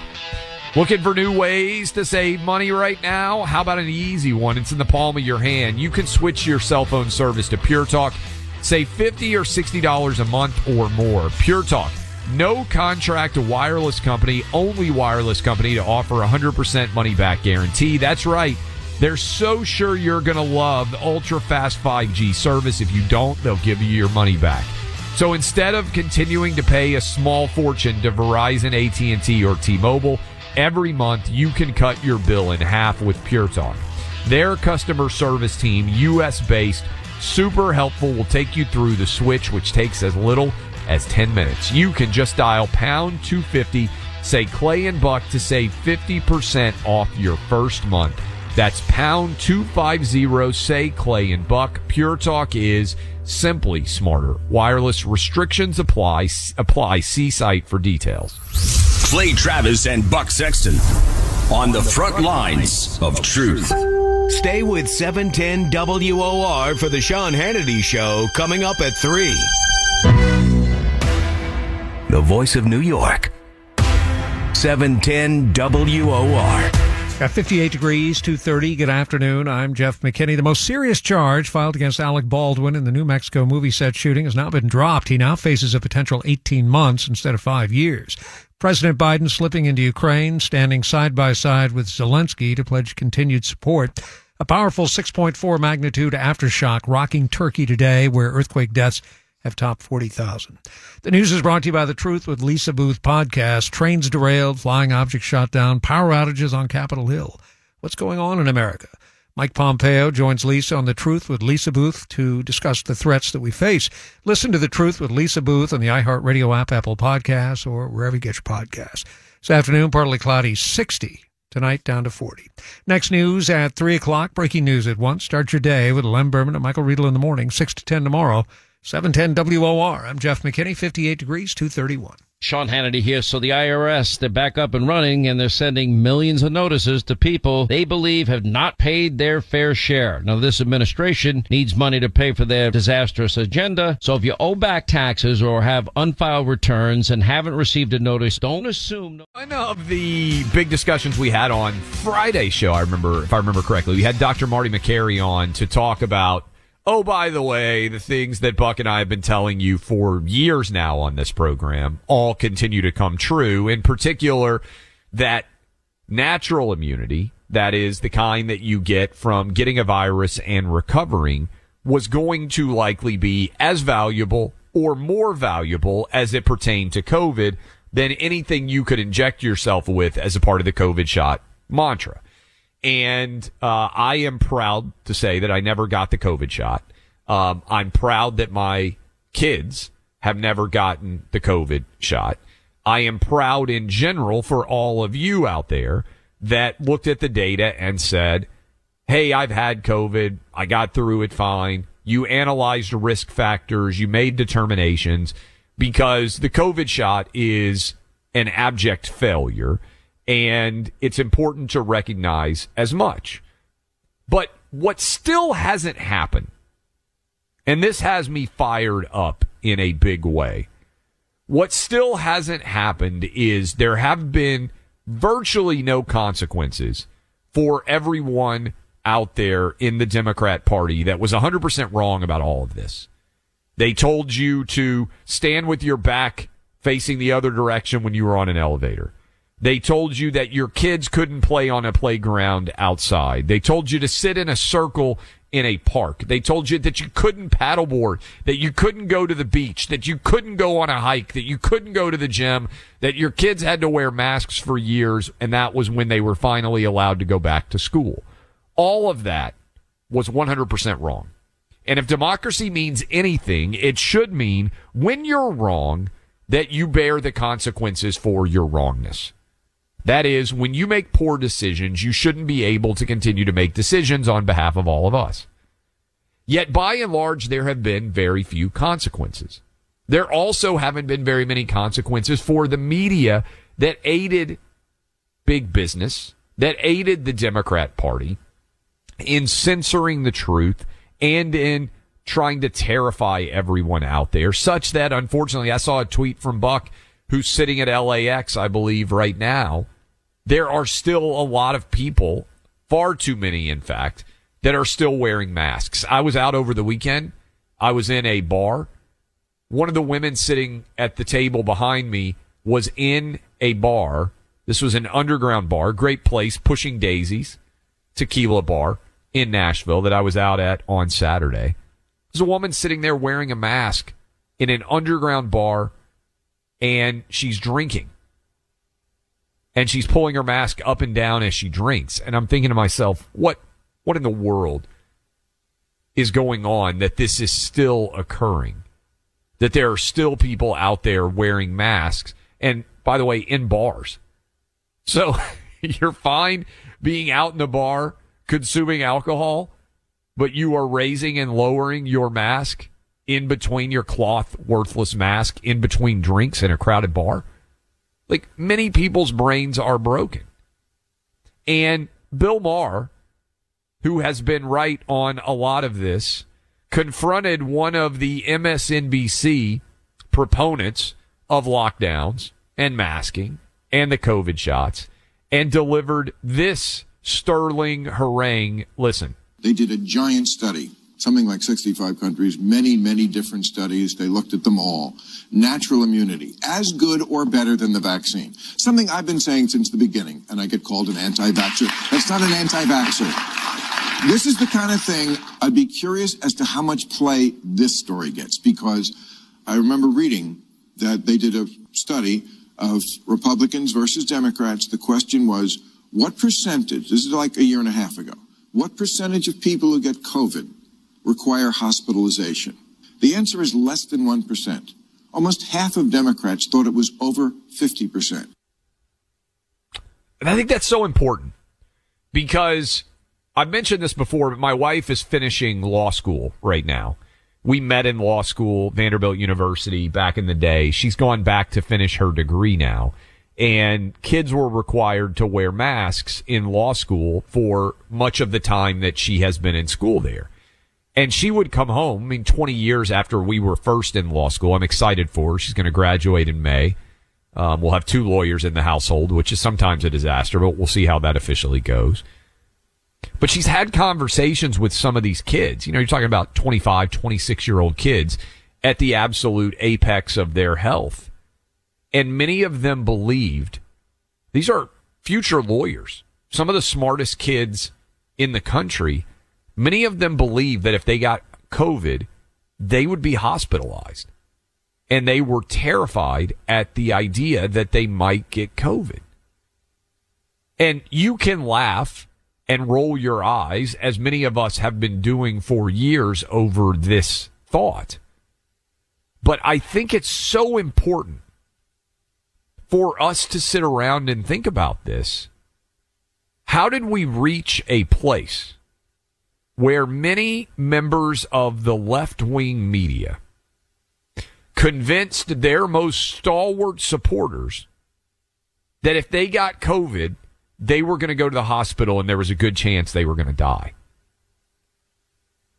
[0.75, 3.43] Looking for new ways to save money right now?
[3.43, 4.57] How about an easy one?
[4.57, 5.79] It's in the palm of your hand.
[5.79, 8.13] You can switch your cell phone service to Pure Talk
[8.61, 11.29] Save 50 or $60 a month or more.
[11.39, 11.91] Pure Talk.
[12.33, 17.97] No contract wireless company, only wireless company to offer 100% money back guarantee.
[17.97, 18.55] That's right.
[18.99, 22.81] They're so sure you're going to love the ultra fast 5G service.
[22.81, 24.63] If you don't, they'll give you your money back.
[25.15, 30.19] So instead of continuing to pay a small fortune to Verizon, AT&T, or T-Mobile,
[30.55, 33.75] every month you can cut your bill in half with Pure Talk.
[34.27, 36.83] Their customer service team, US based,
[37.19, 38.13] Super helpful.
[38.13, 40.53] Will take you through the switch, which takes as little
[40.89, 41.71] as 10 minutes.
[41.71, 43.89] You can just dial pound 250,
[44.21, 48.19] say Clay and Buck to save 50% off your first month.
[48.55, 51.79] That's pound 250, say Clay and Buck.
[51.87, 54.35] Pure Talk is simply smarter.
[54.49, 56.27] Wireless restrictions apply.
[56.57, 56.99] Apply.
[56.99, 58.37] See site for details.
[59.05, 60.75] Clay Travis and Buck Sexton
[61.51, 63.71] on the front lines of truth.
[64.31, 70.58] Stay with 710 WOR for the Sean Hannity Show coming up at 3.
[72.09, 73.31] The voice of New York.
[74.55, 76.71] 710 WOR.
[77.19, 78.75] Got 58 degrees, 230.
[78.77, 79.47] Good afternoon.
[79.47, 80.35] I'm Jeff McKinney.
[80.35, 84.25] The most serious charge filed against Alec Baldwin in the New Mexico movie set shooting
[84.25, 85.09] has now been dropped.
[85.09, 88.17] He now faces a potential 18 months instead of five years.
[88.57, 93.99] President Biden slipping into Ukraine, standing side by side with Zelensky to pledge continued support.
[94.39, 99.03] A powerful 6.4 magnitude aftershock rocking Turkey today, where earthquake deaths
[99.43, 100.57] have topped 40,000.
[101.03, 103.71] The news is brought to you by the Truth with Lisa Booth podcast.
[103.71, 107.39] Trains derailed, flying objects shot down, power outages on Capitol Hill.
[107.79, 108.89] What's going on in America?
[109.35, 113.39] Mike Pompeo joins Lisa on The Truth with Lisa Booth to discuss the threats that
[113.39, 113.89] we face.
[114.25, 118.17] Listen to The Truth with Lisa Booth on the iHeartRadio app, Apple Podcasts, or wherever
[118.17, 119.05] you get your podcasts.
[119.41, 121.23] This afternoon, partly cloudy, 60.
[121.51, 122.47] Tonight, down to 40.
[122.85, 124.33] Next news at 3 o'clock.
[124.33, 125.23] Breaking news at once.
[125.23, 128.03] Start your day with Len Berman and Michael Riedel in the morning, 6 to 10
[128.03, 128.45] tomorrow.
[128.81, 130.05] 710 WOR.
[130.05, 132.15] I'm Jeff McKinney, 58 degrees, 231.
[132.41, 133.21] Sean Hannity here.
[133.21, 137.17] So the IRS, they're back up and running and they're sending millions of notices to
[137.17, 140.21] people they believe have not paid their fair share.
[140.23, 143.97] Now this administration needs money to pay for their disastrous agenda.
[144.01, 148.39] So if you owe back taxes or have unfiled returns and haven't received a notice,
[148.39, 149.21] don't assume.
[149.33, 153.61] One of the big discussions we had on Friday's show, I remember, if I remember
[153.61, 154.47] correctly, we had Dr.
[154.47, 156.48] Marty Makary on to talk about
[156.91, 160.23] Oh, by the way, the things that Buck and I have been telling you for
[160.25, 163.67] years now on this program all continue to come true.
[163.67, 164.63] In particular,
[165.13, 165.45] that
[166.07, 171.49] natural immunity, that is the kind that you get from getting a virus and recovering,
[171.85, 177.55] was going to likely be as valuable or more valuable as it pertained to COVID
[177.93, 182.19] than anything you could inject yourself with as a part of the COVID shot mantra.
[182.83, 186.83] And uh, I am proud to say that I never got the COVID shot.
[187.27, 188.95] Um, I'm proud that my
[189.33, 192.39] kids have never gotten the COVID shot.
[192.85, 196.05] I am proud in general for all of you out there
[196.41, 198.47] that looked at the data and said,
[199.07, 200.39] Hey, I've had COVID.
[200.53, 201.87] I got through it fine.
[202.03, 203.99] You analyzed risk factors.
[203.99, 205.33] You made determinations
[205.77, 207.95] because the COVID shot is
[208.33, 209.79] an abject failure
[210.29, 213.41] and it's important to recognize as much.
[214.29, 216.51] But what still hasn't happened,
[217.65, 220.67] and this has me fired up in a big way,
[221.47, 224.71] what still hasn't happened is there have been
[225.07, 227.07] virtually no consequences
[227.51, 232.75] for everyone out there in the Democrat Party that was 100% wrong about all of
[232.75, 233.07] this.
[233.77, 236.49] They told you to stand with your back
[236.81, 239.11] facing the other direction when you were on an elevator.
[239.61, 243.47] They told you that your kids couldn't play on a playground outside.
[243.47, 245.19] They told you to sit in a circle
[245.51, 246.23] in a park.
[246.27, 250.07] They told you that you couldn't paddleboard, that you couldn't go to the beach, that
[250.07, 252.69] you couldn't go on a hike, that you couldn't go to the gym,
[253.01, 256.35] that your kids had to wear masks for years, and that was when they were
[256.35, 258.23] finally allowed to go back to school.
[258.75, 259.55] All of that
[260.09, 261.29] was 100% wrong.
[261.85, 266.09] And if democracy means anything, it should mean when you're wrong,
[266.47, 269.33] that you bear the consequences for your wrongness.
[270.05, 273.73] That is, when you make poor decisions, you shouldn't be able to continue to make
[273.73, 275.47] decisions on behalf of all of us.
[276.45, 279.61] Yet, by and large, there have been very few consequences.
[280.07, 283.43] There also haven't been very many consequences for the media
[283.77, 284.57] that aided
[285.45, 288.39] big business, that aided the Democrat Party
[289.19, 290.85] in censoring the truth
[291.21, 291.91] and in
[292.25, 296.89] trying to terrify everyone out there, such that unfortunately I saw a tweet from Buck
[297.29, 299.85] who's sitting at LAX, I believe, right now,
[300.45, 302.47] there are still a lot of people,
[302.87, 304.23] far too many, in fact,
[304.61, 306.03] that are still wearing masks.
[306.09, 307.31] I was out over the weekend.
[307.79, 308.87] I was in a bar.
[309.69, 314.31] One of the women sitting at the table behind me was in a bar.
[314.65, 317.57] This was an underground bar, great place, Pushing Daisies,
[318.15, 318.99] tequila bar
[319.33, 321.75] in Nashville that I was out at on Saturday.
[322.31, 324.13] There's a woman sitting there wearing a mask
[324.57, 325.91] in an underground bar
[326.81, 328.09] and she's drinking.
[329.75, 332.19] And she's pulling her mask up and down as she drinks.
[332.19, 333.59] And I'm thinking to myself, what
[334.03, 334.87] what in the world
[336.15, 338.83] is going on that this is still occurring?
[339.59, 344.19] That there are still people out there wearing masks and by the way, in bars.
[345.05, 345.35] So
[345.81, 346.65] you're fine
[347.01, 349.71] being out in the bar consuming alcohol,
[350.35, 352.89] but you are raising and lowering your mask
[353.29, 357.45] in between your cloth worthless mask in between drinks in a crowded bar.
[358.27, 360.41] Like many people's brains are broken.
[361.67, 363.11] And Bill Maher,
[364.01, 366.45] who has been right on a lot of this,
[366.89, 369.81] confronted one of the MSNBC
[370.31, 371.13] proponents
[371.51, 373.59] of lockdowns and masking
[373.91, 375.07] and the COVID shots
[375.51, 378.85] and delivered this sterling harangue.
[378.97, 379.35] Listen.
[379.59, 380.89] They did a giant study,
[381.19, 384.15] something like 65 countries, many, many different studies.
[384.15, 385.13] They looked at them all.
[385.51, 388.53] Natural immunity, as good or better than the vaccine.
[388.77, 392.09] Something I've been saying since the beginning, and I get called an anti-vaxxer.
[392.09, 394.27] That's not an anti-vaxxer.
[394.27, 397.99] This is the kind of thing I'd be curious as to how much play this
[397.99, 399.15] story gets because
[399.65, 400.61] I remember reading
[400.97, 402.43] that they did a study
[402.77, 404.87] of Republicans versus Democrats.
[404.87, 405.79] The question was,
[406.11, 408.33] what percentage, this is like a year and a half ago,
[408.71, 410.69] what percentage of people who get COVID
[411.23, 412.77] require hospitalization?
[413.21, 414.93] The answer is less than 1%.
[415.33, 418.47] Almost half of Democrats thought it was over 50%.
[420.39, 421.53] And I think that's so important
[422.31, 423.03] because
[423.55, 427.17] I've mentioned this before, but my wife is finishing law school right now.
[427.63, 430.91] We met in law school, Vanderbilt University back in the day.
[430.91, 433.13] She's gone back to finish her degree now.
[433.57, 439.01] And kids were required to wear masks in law school for much of the time
[439.01, 440.49] that she has been in school there.
[441.19, 444.47] And she would come home, I mean, 20 years after we were first in law
[444.47, 444.73] school.
[444.73, 445.59] I'm excited for her.
[445.59, 446.95] She's going to graduate in May.
[447.57, 450.87] Um, we'll have two lawyers in the household, which is sometimes a disaster, but we'll
[450.87, 452.23] see how that officially goes.
[453.37, 455.85] But she's had conversations with some of these kids.
[455.85, 458.37] You know, you're talking about 25, 26 year old kids
[458.81, 461.29] at the absolute apex of their health.
[462.13, 463.79] And many of them believed
[464.53, 464.89] these are
[465.21, 467.91] future lawyers, some of the smartest kids
[468.37, 469.25] in the country.
[469.79, 472.27] Many of them believe that if they got COVID,
[472.77, 474.27] they would be hospitalized.
[475.09, 479.21] And they were terrified at the idea that they might get COVID.
[480.77, 482.27] And you can laugh
[482.67, 487.49] and roll your eyes, as many of us have been doing for years over this
[487.65, 488.19] thought.
[489.41, 491.39] But I think it's so important
[492.89, 495.47] for us to sit around and think about this.
[496.65, 498.73] How did we reach a place
[499.79, 503.39] where many members of the left wing media
[504.75, 507.87] convinced their most stalwart supporters
[509.03, 510.35] that if they got COVID,
[510.77, 513.23] they were going to go to the hospital and there was a good chance they
[513.23, 513.93] were going to die.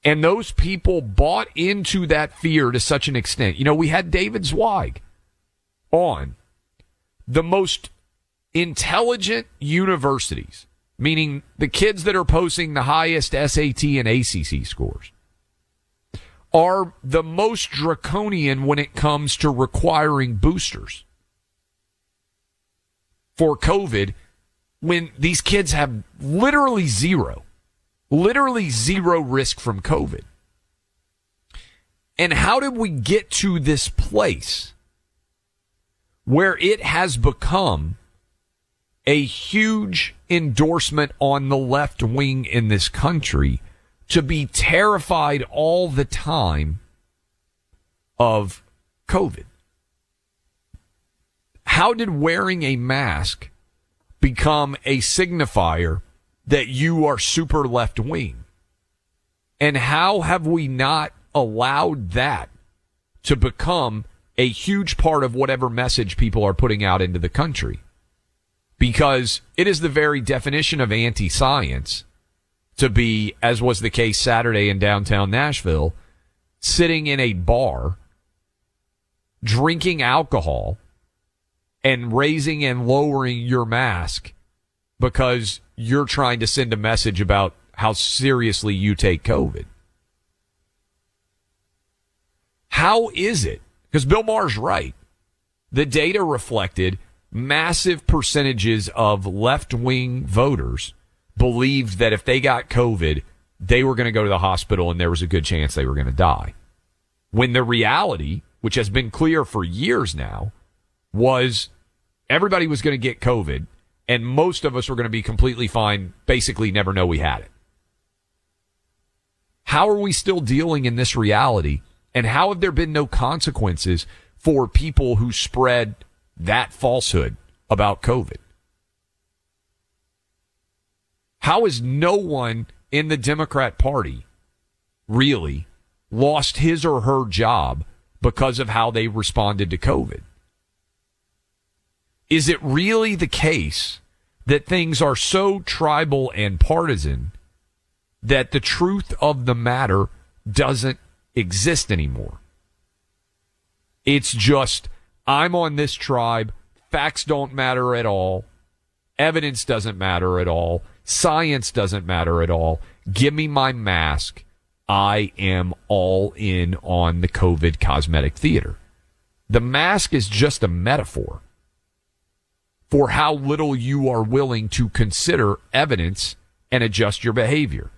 [0.03, 3.57] And those people bought into that fear to such an extent.
[3.57, 5.03] You know, we had David Zweig
[5.93, 6.37] on
[7.29, 7.91] the most
[8.55, 10.65] intelligent universities,
[11.01, 15.11] meaning the kids that are posting the highest SAT and ACT scores,
[16.53, 21.05] are the most draconian when it comes to requiring boosters
[23.37, 24.13] for COVID
[24.81, 27.45] when these kids have literally zero,
[28.11, 30.23] literally zero risk from COVID.
[32.19, 34.75] And how did we get to this place
[36.25, 37.97] where it has become
[39.07, 43.61] a huge endorsement on the left wing in this country
[44.09, 46.81] to be terrified all the time
[48.19, 48.63] of
[49.09, 49.45] COVID?
[51.65, 53.51] How did wearing a mask
[54.21, 56.03] become a signifier
[56.47, 58.45] that you are super left wing?
[59.61, 62.51] And how have we not allowed that
[63.23, 64.05] to become
[64.37, 67.81] a huge part of whatever message people are putting out into the country?
[68.81, 72.05] Because it is the very definition of anti science
[72.79, 75.95] to be, as was the case Saturday in downtown Nashville,
[76.61, 77.99] sitting in a bar,
[79.45, 80.79] drinking alcohol,
[81.85, 84.33] and raising and lowering your mask
[84.99, 89.67] because you're trying to send a message about how seriously you take COVID.
[92.69, 93.61] How is it?
[93.91, 94.95] Because Bill Maher's right.
[95.71, 96.99] The data reflected
[97.33, 100.95] massive percentages of left wing voters
[101.37, 103.23] believed that if they got COVID,
[103.59, 105.87] they were going to go to the hospital and there was a good chance they
[105.87, 106.55] were going to die.
[107.31, 110.53] When the reality, which has been clear for years now,
[111.13, 111.69] was
[112.29, 113.67] everybody was going to get COVID
[114.09, 117.43] and most of us were going to be completely fine, basically never know we had
[117.43, 117.51] it.
[119.65, 121.83] How are we still dealing in this reality?
[122.13, 125.95] And how have there been no consequences for people who spread
[126.41, 127.37] that falsehood
[127.69, 128.39] about COVID?
[131.41, 134.27] How has no one in the Democrat Party
[135.09, 135.67] really
[136.11, 137.85] lost his or her job
[138.21, 140.23] because of how they responded to COVID?
[142.29, 144.01] Is it really the case
[144.47, 147.33] that things are so tribal and partisan
[148.23, 150.09] that the truth of the matter
[150.51, 150.99] doesn't
[151.35, 152.41] exist anymore?
[154.05, 154.89] It's just,
[155.27, 156.53] I'm on this tribe.
[156.91, 158.45] Facts don't matter at all.
[159.19, 160.83] Evidence doesn't matter at all.
[161.05, 162.81] Science doesn't matter at all.
[163.13, 164.45] Give me my mask.
[164.89, 168.77] I am all in on the COVID cosmetic theater.
[169.49, 171.43] The mask is just a metaphor
[172.89, 176.35] for how little you are willing to consider evidence
[176.73, 177.91] and adjust your behavior.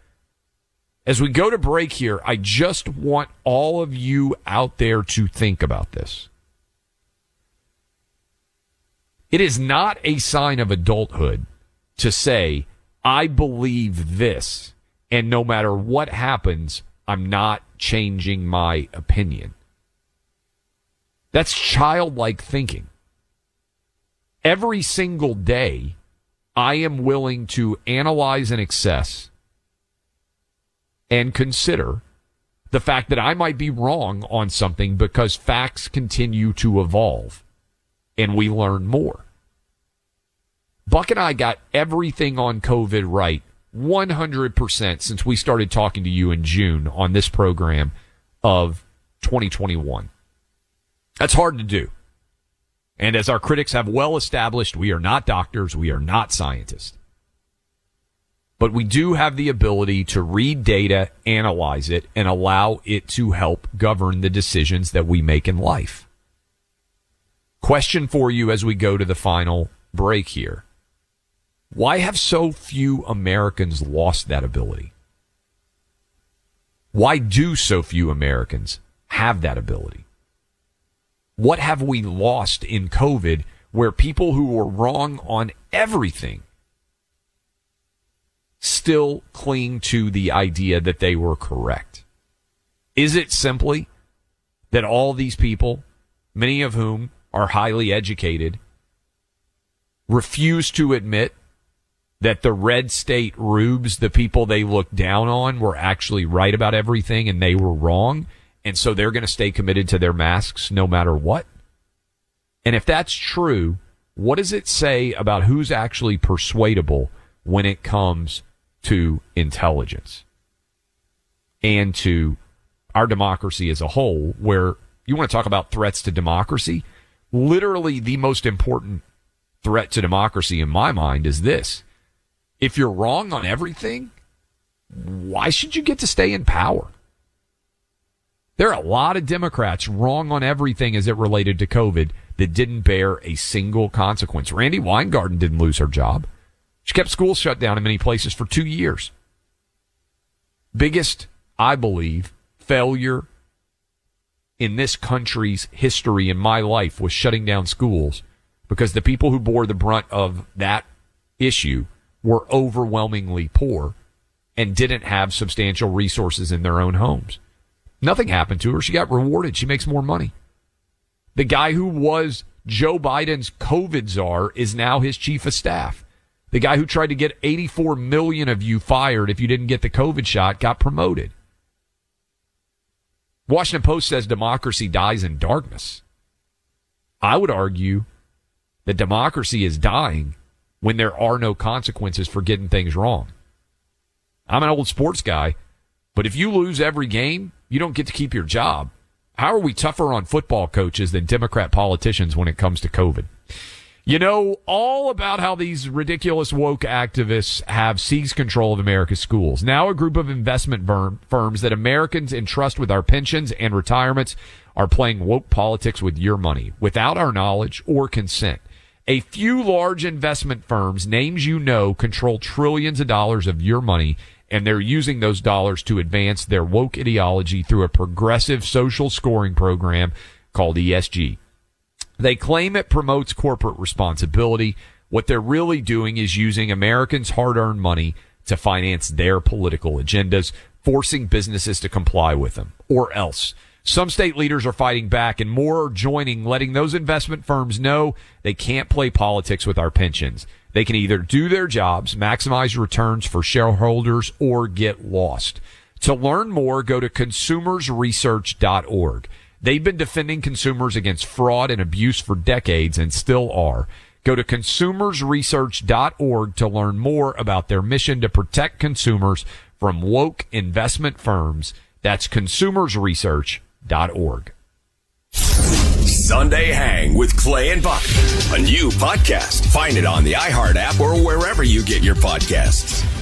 [1.06, 5.26] As we go to break here, I just want all of you out there to
[5.26, 6.28] think about this.
[9.33, 11.47] It is not a sign of adulthood
[11.97, 12.66] to say,
[13.03, 14.74] I believe this,
[15.11, 19.55] and no matter what happens, I'm not changing my opinion.
[21.30, 22.89] That's childlike thinking.
[24.45, 25.97] Every single day,
[26.55, 29.30] I am willing to analyze and assess
[31.09, 32.03] and consider
[32.70, 37.43] the fact that I might be wrong on something because facts continue to evolve
[38.16, 39.24] and we learn more.
[40.86, 43.42] Buck and I got everything on COVID right
[43.74, 47.92] 100% since we started talking to you in June on this program
[48.42, 48.84] of
[49.22, 50.10] 2021.
[51.18, 51.90] That's hard to do.
[52.98, 56.96] And as our critics have well established, we are not doctors, we are not scientists.
[58.58, 63.32] But we do have the ability to read data, analyze it, and allow it to
[63.32, 66.06] help govern the decisions that we make in life.
[67.62, 70.64] Question for you as we go to the final break here.
[71.72, 74.92] Why have so few Americans lost that ability?
[76.90, 80.04] Why do so few Americans have that ability?
[81.36, 86.42] What have we lost in COVID where people who were wrong on everything
[88.58, 92.04] still cling to the idea that they were correct?
[92.96, 93.88] Is it simply
[94.72, 95.84] that all these people,
[96.34, 98.59] many of whom are highly educated,
[100.09, 101.35] refuse to admit
[102.20, 106.74] that the red state rubes, the people they look down on, were actually right about
[106.74, 108.26] everything and they were wrong?
[108.64, 111.47] And so they're going to stay committed to their masks no matter what?
[112.64, 113.78] And if that's true,
[114.14, 117.11] what does it say about who's actually persuadable
[117.43, 118.43] when it comes
[118.83, 120.24] to intelligence
[121.62, 122.37] and to
[122.95, 124.76] our democracy as a whole, where
[125.07, 126.85] you want to talk about threats to democracy?
[127.33, 129.03] Literally, the most important
[129.62, 131.83] threat to democracy in my mind is this.
[132.61, 134.11] If you're wrong on everything,
[134.93, 136.89] why should you get to stay in power?
[138.59, 142.53] There are a lot of Democrats wrong on everything as it related to COVID that
[142.53, 144.53] didn't bear a single consequence.
[144.53, 146.26] Randi Weingarten didn't lose her job.
[146.85, 149.11] She kept schools shut down in many places for two years.
[150.76, 151.28] Biggest,
[151.59, 153.24] I believe, failure
[154.62, 158.22] in this country's history in my life was shutting down schools
[158.68, 160.84] because the people who bore the brunt of that
[161.40, 161.84] issue
[162.22, 163.96] were overwhelmingly poor
[164.56, 167.40] and didn't have substantial resources in their own homes.
[168.00, 168.80] Nothing happened to her.
[168.80, 169.56] She got rewarded.
[169.56, 170.32] She makes more money.
[171.34, 176.04] The guy who was Joe Biden's COVID czar is now his chief of staff.
[176.52, 179.82] The guy who tried to get 84 million of you fired if you didn't get
[179.82, 181.32] the COVID shot got promoted.
[183.49, 186.03] Washington Post says democracy dies in darkness.
[187.20, 188.05] I would argue
[188.84, 190.34] that democracy is dying
[190.80, 193.28] when there are no consequences for getting things wrong.
[194.49, 195.55] I'm an old sports guy,
[196.14, 198.90] but if you lose every game, you don't get to keep your job.
[199.38, 203.26] How are we tougher on football coaches than Democrat politicians when it comes to COVID?
[204.05, 209.62] You know all about how these ridiculous woke activists have seized control of America's schools.
[209.62, 210.90] Now, a group of investment
[211.28, 214.34] firms that Americans entrust with our pensions and retirements
[214.74, 218.61] are playing woke politics with your money without our knowledge or consent.
[219.07, 224.16] A few large investment firms, names you know, control trillions of dollars of your money
[224.50, 229.55] and they're using those dollars to advance their woke ideology through a progressive social scoring
[229.55, 230.12] program
[230.53, 231.38] called ESG.
[232.22, 234.76] They claim it promotes corporate responsibility.
[235.10, 238.14] What they're really doing is using Americans' hard earned money
[238.46, 240.52] to finance their political agendas,
[240.84, 243.54] forcing businesses to comply with them, or else.
[243.82, 248.14] Some state leaders are fighting back and more are joining, letting those investment firms know
[248.42, 250.46] they can't play politics with our pensions.
[250.74, 255.60] They can either do their jobs, maximize returns for shareholders, or get lost.
[256.02, 259.28] To learn more, go to consumersresearch.org.
[259.62, 263.86] They've been defending consumers against fraud and abuse for decades and still are.
[264.24, 269.44] Go to consumersresearch.org to learn more about their mission to protect consumers
[269.78, 271.72] from woke investment firms.
[272.02, 274.52] That's consumersresearch.org.
[275.32, 278.02] Sunday Hang with Clay and Buck,
[278.52, 279.66] a new podcast.
[279.72, 283.21] Find it on the iHeart app or wherever you get your podcasts.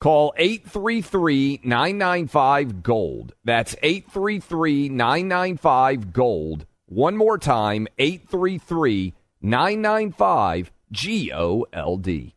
[0.00, 3.34] Call 833 995 Gold.
[3.44, 6.66] That's 833 995 Gold.
[6.86, 12.36] One more time 833 995 G O L D.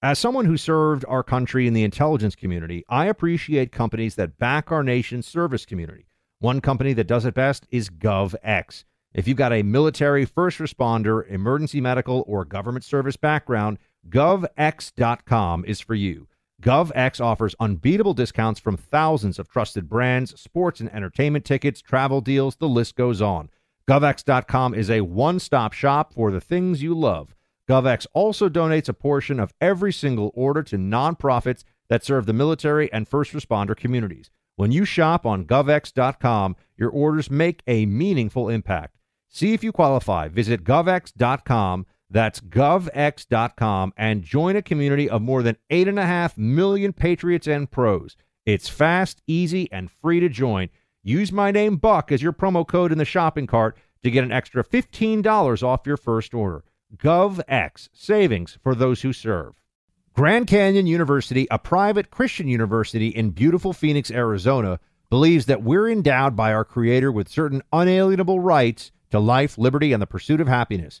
[0.00, 4.70] As someone who served our country in the intelligence community, I appreciate companies that back
[4.72, 6.06] our nation's service community.
[6.38, 8.84] One company that does it best is GovX.
[9.12, 15.80] If you've got a military, first responder, emergency medical, or government service background, govx.com is
[15.80, 16.28] for you.
[16.60, 22.56] GovX offers unbeatable discounts from thousands of trusted brands, sports and entertainment tickets, travel deals,
[22.56, 23.48] the list goes on.
[23.88, 27.34] GovX.com is a one stop shop for the things you love.
[27.68, 32.92] GovX also donates a portion of every single order to nonprofits that serve the military
[32.92, 34.30] and first responder communities.
[34.56, 38.96] When you shop on govx.com, your orders make a meaningful impact.
[39.28, 40.28] See if you qualify.
[40.28, 41.86] Visit govx.com.
[42.10, 48.16] That's govx.com and join a community of more than 8.5 million patriots and pros.
[48.44, 50.70] It's fast, easy, and free to join.
[51.02, 54.32] Use my name Buck as your promo code in the shopping cart to get an
[54.32, 56.64] extra $15 off your first order.
[56.96, 59.54] GovX, savings for those who serve.
[60.12, 66.34] Grand Canyon University, a private Christian university in beautiful Phoenix, Arizona, believes that we're endowed
[66.34, 71.00] by our Creator with certain unalienable rights to life, liberty, and the pursuit of happiness.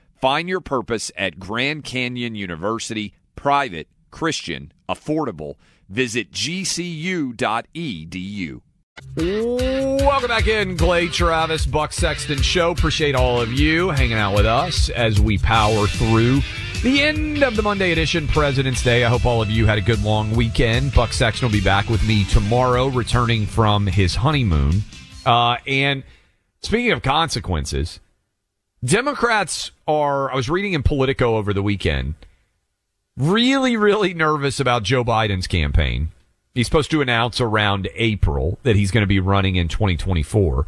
[0.21, 5.55] Find your purpose at Grand Canyon University, private, Christian, affordable.
[5.89, 7.41] Visit gcu.edu.
[9.17, 12.69] Welcome back in, Clay Travis, Buck Sexton Show.
[12.69, 16.41] Appreciate all of you hanging out with us as we power through
[16.83, 19.03] the end of the Monday edition, President's Day.
[19.03, 20.93] I hope all of you had a good long weekend.
[20.93, 24.83] Buck Sexton will be back with me tomorrow, returning from his honeymoon.
[25.25, 26.03] Uh, and
[26.61, 27.99] speaking of consequences,
[28.83, 32.15] Democrats are, I was reading in Politico over the weekend,
[33.15, 36.11] really, really nervous about Joe Biden's campaign.
[36.55, 40.65] He's supposed to announce around April that he's going to be running in 2024.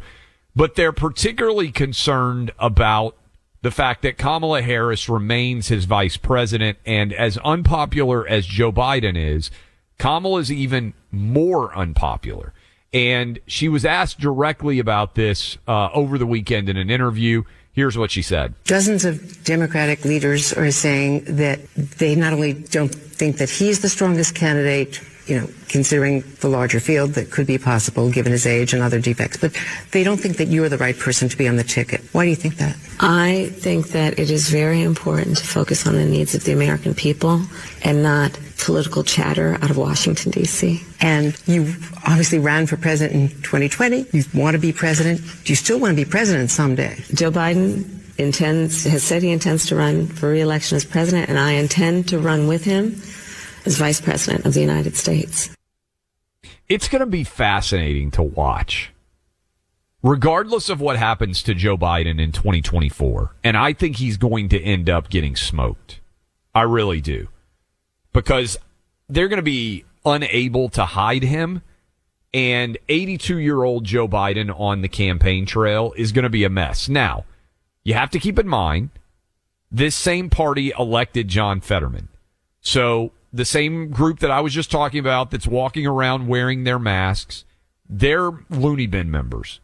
[0.54, 3.16] But they're particularly concerned about
[3.62, 6.78] the fact that Kamala Harris remains his vice president.
[6.86, 9.50] And as unpopular as Joe Biden is,
[9.98, 12.52] Kamala is even more unpopular.
[12.92, 17.42] And she was asked directly about this uh, over the weekend in an interview.
[17.74, 18.54] Here's what she said.
[18.64, 23.88] Dozens of Democratic leaders are saying that they not only don't think that he's the
[23.88, 28.74] strongest candidate, you know, considering the larger field that could be possible given his age
[28.74, 29.56] and other defects, but
[29.90, 32.00] they don't think that you're the right person to be on the ticket.
[32.12, 32.76] Why do you think that?
[33.00, 36.94] I think that it is very important to focus on the needs of the American
[36.94, 37.42] people
[37.82, 40.82] and not political chatter out of Washington, D.C.
[41.00, 41.74] And you
[42.06, 44.06] obviously ran for president in 2020.
[44.12, 45.20] You want to be president.
[45.44, 46.96] Do you still want to be president someday?
[47.12, 51.52] Joe Biden intends, has said he intends to run for reelection as president, and I
[51.52, 53.00] intend to run with him
[53.66, 55.50] as vice president of the United States.
[56.68, 58.92] it's going to be fascinating to watch.
[60.02, 64.60] Regardless of what happens to Joe Biden in 2024, and I think he's going to
[64.60, 66.00] end up getting smoked.
[66.54, 67.28] I really do.
[68.14, 68.56] Because
[69.10, 71.60] they're going to be unable to hide him.
[72.32, 76.48] And 82 year old Joe Biden on the campaign trail is going to be a
[76.48, 76.88] mess.
[76.88, 77.26] Now,
[77.84, 78.88] you have to keep in mind
[79.70, 82.08] this same party elected John Fetterman.
[82.60, 86.78] So the same group that I was just talking about that's walking around wearing their
[86.78, 87.44] masks,
[87.88, 89.60] they're loony bin members.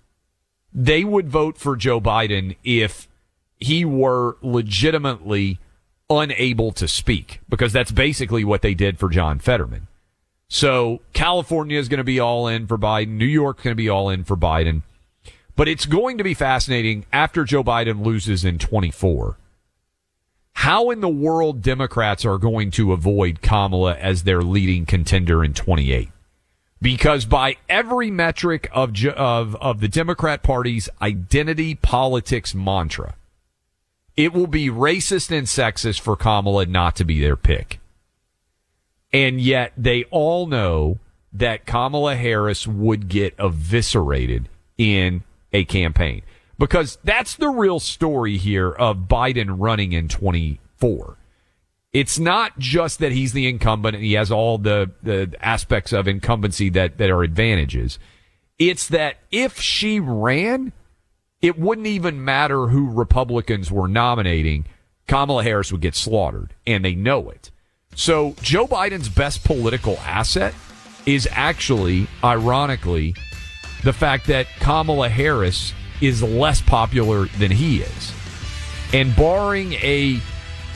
[0.73, 3.09] They would vote for Joe Biden if
[3.59, 5.59] he were legitimately
[6.11, 9.87] unable to speak because that's basically what they did for John Fetterman.
[10.49, 13.11] So California is going to be all in for Biden.
[13.11, 14.83] New York's going to be all in for Biden.
[15.55, 19.37] But it's going to be fascinating after Joe Biden loses in 24.
[20.55, 25.55] How in the world Democrats are going to avoid Kamala as their leading contender in
[25.55, 26.09] 28?
[26.83, 33.15] Because by every metric of, of, of the Democrat Party's identity politics mantra,
[34.17, 37.81] it will be racist and sexist for Kamala not to be their pick.
[39.13, 40.99] And yet they all know
[41.33, 44.49] that Kamala Harris would get eviscerated
[44.79, 46.23] in a campaign
[46.59, 51.17] because that's the real story here of Biden running in 24.
[51.93, 56.07] It's not just that he's the incumbent and he has all the, the aspects of
[56.07, 57.99] incumbency that, that are advantages.
[58.59, 60.73] It's that if she ran,
[61.43, 64.67] it wouldn't even matter who Republicans were nominating.
[65.07, 67.51] Kamala Harris would get slaughtered, and they know it.
[67.95, 70.55] So Joe Biden's best political asset
[71.07, 73.15] is actually, ironically,
[73.83, 78.13] the fact that Kamala Harris is less popular than he is.
[78.93, 80.21] And barring a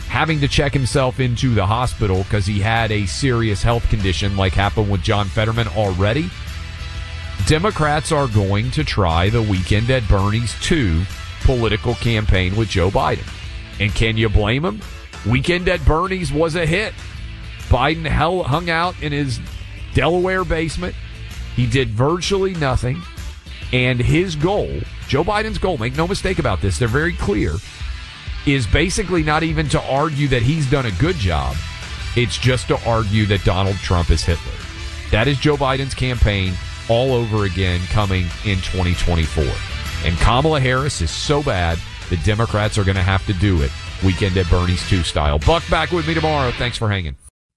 [0.09, 4.53] having to check himself into the hospital because he had a serious health condition like
[4.53, 6.31] happened with John Fetterman already,
[7.47, 11.03] Democrats are going to try the weekend at Bernie's 2
[11.43, 13.29] political campaign with Joe Biden.
[13.81, 14.81] And can you blame him?
[15.27, 16.95] Weekend at Bernie's was a hit.
[17.69, 19.41] Biden hell, hung out in his
[19.95, 20.95] Delaware basement.
[21.55, 23.03] He did virtually nothing.
[23.73, 27.55] And his goal, Joe Biden's goal, make no mistake about this, they're very clear,
[28.47, 31.57] is basically not even to argue that he's done a good job.
[32.17, 34.53] It's just to argue that Donald Trump is Hitler.
[35.11, 36.55] That is Joe Biden's campaign
[36.89, 39.45] all over again coming in 2024.
[40.05, 41.79] And Kamala Harris is so bad,
[42.11, 43.71] the Democrats are going to have to do it
[44.05, 45.39] weekend at Bernie's 2 style.
[45.39, 46.51] Buck back with me tomorrow.
[46.53, 47.17] Thanks for hanging.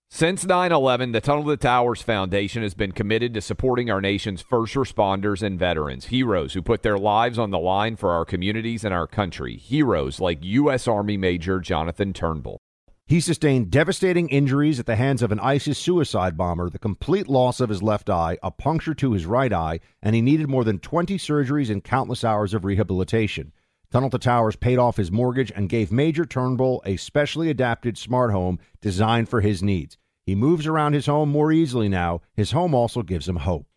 [0.10, 4.00] Since 9 11, the Tunnel to the Towers Foundation has been committed to supporting our
[4.00, 8.24] nation's first responders and veterans, heroes who put their lives on the line for our
[8.24, 10.88] communities and our country, heroes like U.S.
[10.88, 12.62] Army Major Jonathan Turnbull.
[13.10, 17.62] He sustained devastating injuries at the hands of an ISIS suicide bomber, the complete loss
[17.62, 20.80] of his left eye, a puncture to his right eye, and he needed more than
[20.80, 23.54] 20 surgeries and countless hours of rehabilitation.
[23.90, 28.32] Tunnel to Towers paid off his mortgage and gave Major Turnbull a specially adapted smart
[28.32, 29.98] home designed for his needs.
[30.26, 32.20] He moves around his home more easily now.
[32.34, 33.68] His home also gives him hope.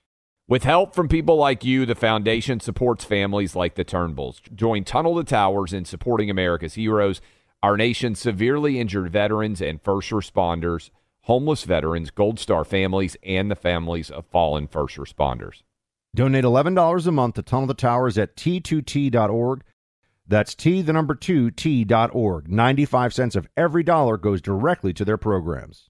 [0.49, 4.41] With help from people like you, the foundation supports families like the Turnbulls.
[4.53, 7.21] Join Tunnel to Towers in supporting America's heroes,
[7.63, 10.91] our nation's severely injured veterans and first responders,
[11.23, 15.63] homeless veterans, Gold Star families, and the families of fallen first responders.
[16.15, 19.63] Donate $11 a month to Tunnel to Towers at t2t.org.
[20.27, 22.49] That's T, the number two, T.org.
[22.49, 25.90] 95 cents of every dollar goes directly to their programs.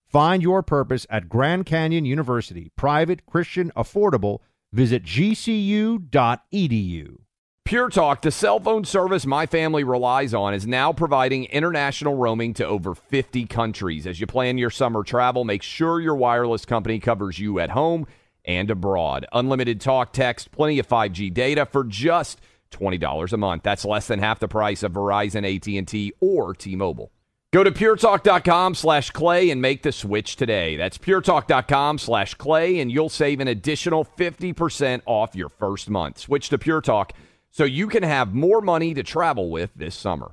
[0.11, 4.39] Find your purpose at Grand Canyon University, private, Christian, affordable.
[4.73, 5.99] Visit gcu.edu.
[7.63, 12.53] Pure Talk, the cell phone service my family relies on, is now providing international roaming
[12.55, 14.05] to over 50 countries.
[14.05, 18.05] As you plan your summer travel, make sure your wireless company covers you at home
[18.43, 19.25] and abroad.
[19.31, 22.41] Unlimited talk, text, plenty of 5G data for just
[22.71, 23.63] $20 a month.
[23.63, 27.13] That's less than half the price of Verizon, AT&T, or T-Mobile.
[27.53, 30.77] Go to puretalk.com slash clay and make the switch today.
[30.77, 36.17] That's puretalk.com slash clay, and you'll save an additional 50% off your first month.
[36.17, 37.11] Switch to Pure Talk
[37.49, 40.31] so you can have more money to travel with this summer.